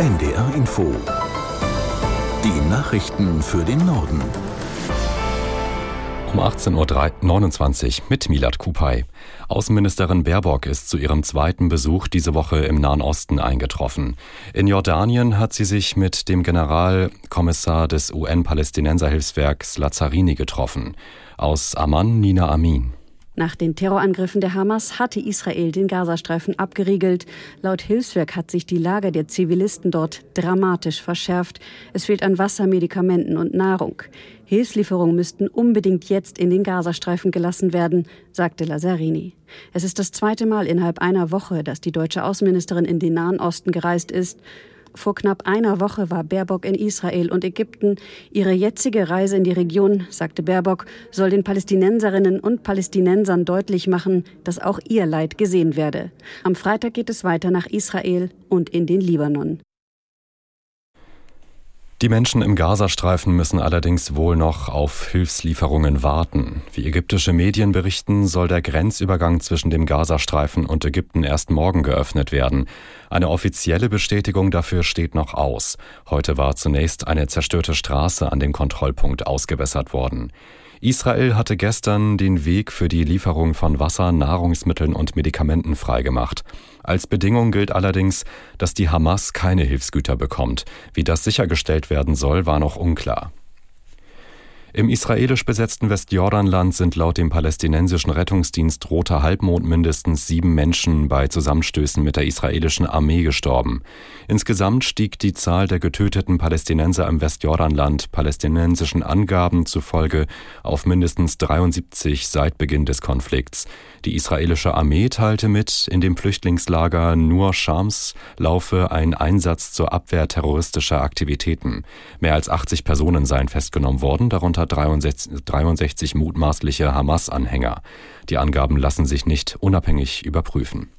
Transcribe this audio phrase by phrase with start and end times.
[0.00, 0.94] NDR Info.
[2.42, 4.22] Die Nachrichten für den Norden.
[6.32, 9.04] Um 18.29 Uhr mit Milad Kupay.
[9.48, 14.16] Außenministerin Baerbock ist zu ihrem zweiten Besuch diese Woche im Nahen Osten eingetroffen.
[14.54, 20.96] In Jordanien hat sie sich mit dem Generalkommissar des UN-Palästinenserhilfswerks Lazzarini getroffen.
[21.36, 22.94] Aus Amman Nina Amin.
[23.36, 27.26] Nach den Terrorangriffen der Hamas hatte Israel den Gazastreifen abgeriegelt.
[27.62, 31.60] Laut Hilfswerk hat sich die Lage der Zivilisten dort dramatisch verschärft.
[31.92, 34.02] Es fehlt an Wasser, Medikamenten und Nahrung.
[34.44, 39.34] Hilfslieferungen müssten unbedingt jetzt in den Gazastreifen gelassen werden, sagte Lazzarini.
[39.72, 43.38] Es ist das zweite Mal innerhalb einer Woche, dass die deutsche Außenministerin in den Nahen
[43.38, 44.40] Osten gereist ist.
[44.94, 47.96] Vor knapp einer Woche war Baerbock in Israel und Ägypten.
[48.30, 54.24] Ihre jetzige Reise in die Region, sagte Baerbock, soll den Palästinenserinnen und Palästinensern deutlich machen,
[54.44, 56.10] dass auch ihr Leid gesehen werde.
[56.42, 59.60] Am Freitag geht es weiter nach Israel und in den Libanon.
[62.02, 66.62] Die Menschen im Gazastreifen müssen allerdings wohl noch auf Hilfslieferungen warten.
[66.72, 72.32] Wie ägyptische Medien berichten, soll der Grenzübergang zwischen dem Gazastreifen und Ägypten erst morgen geöffnet
[72.32, 72.64] werden.
[73.10, 75.76] Eine offizielle Bestätigung dafür steht noch aus.
[76.08, 80.32] Heute war zunächst eine zerstörte Straße an dem Kontrollpunkt ausgebessert worden.
[80.80, 86.44] Israel hatte gestern den Weg für die Lieferung von Wasser, Nahrungsmitteln und Medikamenten freigemacht.
[86.84, 88.24] Als Bedingung gilt allerdings,
[88.58, 90.64] dass die Hamas keine Hilfsgüter bekommt.
[90.94, 93.32] Wie das sichergestellt werden soll, war noch unklar.
[94.72, 101.26] Im israelisch besetzten Westjordanland sind laut dem palästinensischen Rettungsdienst Roter Halbmond mindestens sieben Menschen bei
[101.26, 103.82] Zusammenstößen mit der israelischen Armee gestorben.
[104.28, 110.26] Insgesamt stieg die Zahl der getöteten Palästinenser im Westjordanland palästinensischen Angaben zufolge
[110.62, 113.66] auf mindestens 73 seit Beginn des Konflikts.
[114.04, 120.28] Die israelische Armee teilte mit, in dem Flüchtlingslager Nur Shams laufe ein Einsatz zur Abwehr
[120.28, 121.82] terroristischer Aktivitäten.
[122.20, 127.82] Mehr als 80 Personen seien festgenommen worden, darunter unter 63, 63 mutmaßliche Hamas-Anhänger.
[128.28, 130.90] Die Angaben lassen sich nicht unabhängig überprüfen.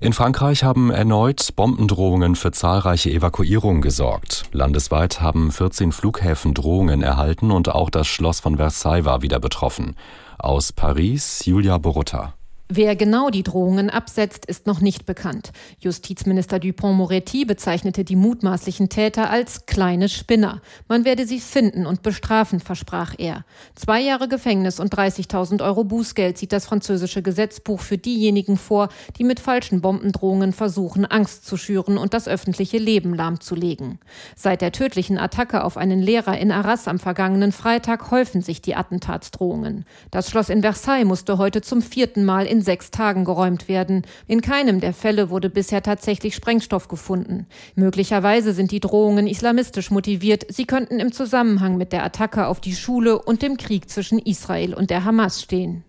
[0.00, 4.44] In Frankreich haben erneut Bombendrohungen für zahlreiche Evakuierungen gesorgt.
[4.52, 9.94] Landesweit haben 14 Flughäfen Drohungen erhalten und auch das Schloss von Versailles war wieder betroffen.
[10.38, 12.34] Aus Paris Julia Borutta.
[12.74, 15.52] Wer genau die Drohungen absetzt, ist noch nicht bekannt.
[15.80, 20.62] Justizminister Dupont-Moretti bezeichnete die mutmaßlichen Täter als kleine Spinner.
[20.88, 23.44] Man werde sie finden und bestrafen, versprach er.
[23.74, 29.24] Zwei Jahre Gefängnis und 30.000 Euro Bußgeld sieht das französische Gesetzbuch für diejenigen vor, die
[29.24, 33.98] mit falschen Bombendrohungen versuchen, Angst zu schüren und das öffentliche Leben lahmzulegen.
[34.34, 38.76] Seit der tödlichen Attacke auf einen Lehrer in Arras am vergangenen Freitag häufen sich die
[38.76, 39.84] Attentatsdrohungen.
[40.10, 44.02] Das Schloss in Versailles musste heute zum vierten Mal in sechs Tagen geräumt werden.
[44.26, 47.46] In keinem der Fälle wurde bisher tatsächlich Sprengstoff gefunden.
[47.74, 50.46] Möglicherweise sind die Drohungen islamistisch motiviert.
[50.48, 54.74] Sie könnten im Zusammenhang mit der Attacke auf die Schule und dem Krieg zwischen Israel
[54.74, 55.84] und der Hamas stehen.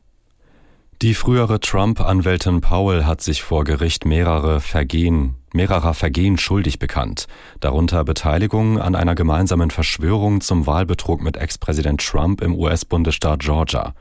[1.03, 7.28] Die frühere Trump-Anwältin Powell hat sich vor Gericht mehrere Vergehen, mehrerer Vergehen schuldig bekannt,
[7.59, 13.95] darunter Beteiligung an einer gemeinsamen Verschwörung zum Wahlbetrug mit Ex-Präsident Trump im US-Bundesstaat Georgia.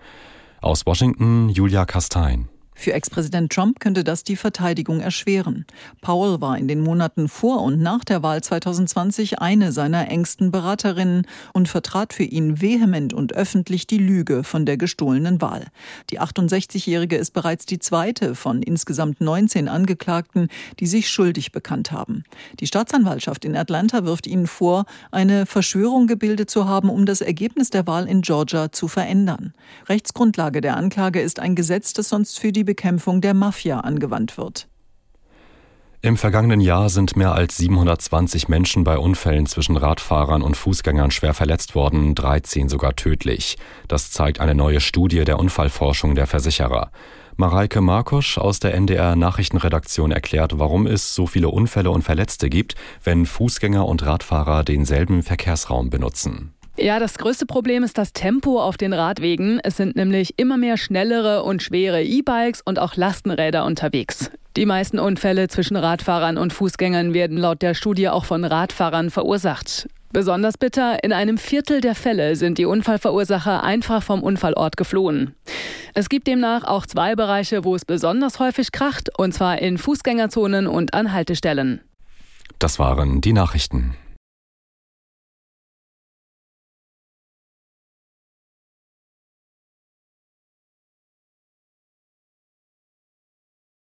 [0.60, 2.48] Aus Washington Julia Kastein.
[2.82, 5.66] Für Ex-Präsident Trump könnte das die Verteidigung erschweren.
[6.00, 11.28] Powell war in den Monaten vor und nach der Wahl 2020 eine seiner engsten Beraterinnen
[11.52, 15.66] und vertrat für ihn vehement und öffentlich die Lüge von der gestohlenen Wahl.
[16.10, 20.48] Die 68-Jährige ist bereits die zweite von insgesamt 19 Angeklagten,
[20.80, 22.24] die sich schuldig bekannt haben.
[22.58, 27.70] Die Staatsanwaltschaft in Atlanta wirft ihnen vor, eine Verschwörung gebildet zu haben, um das Ergebnis
[27.70, 29.54] der Wahl in Georgia zu verändern.
[29.88, 34.66] Rechtsgrundlage der Anklage ist ein Gesetz, das sonst für die Bekämpfung der Mafia angewandt wird.
[36.00, 41.34] Im vergangenen Jahr sind mehr als 720 Menschen bei Unfällen zwischen Radfahrern und Fußgängern schwer
[41.34, 43.58] verletzt worden, 13 sogar tödlich.
[43.88, 46.90] Das zeigt eine neue Studie der Unfallforschung der Versicherer.
[47.36, 52.74] Mareike Markosch aus der NDR Nachrichtenredaktion erklärt, warum es so viele Unfälle und Verletzte gibt,
[53.04, 56.54] wenn Fußgänger und Radfahrer denselben Verkehrsraum benutzen.
[56.78, 59.60] Ja, das größte Problem ist das Tempo auf den Radwegen.
[59.62, 64.30] Es sind nämlich immer mehr schnellere und schwere E-Bikes und auch Lastenräder unterwegs.
[64.56, 69.88] Die meisten Unfälle zwischen Radfahrern und Fußgängern werden laut der Studie auch von Radfahrern verursacht.
[70.12, 75.34] Besonders bitter, in einem Viertel der Fälle sind die Unfallverursacher einfach vom Unfallort geflohen.
[75.94, 80.66] Es gibt demnach auch zwei Bereiche, wo es besonders häufig kracht, und zwar in Fußgängerzonen
[80.66, 81.80] und an Haltestellen.
[82.58, 83.94] Das waren die Nachrichten.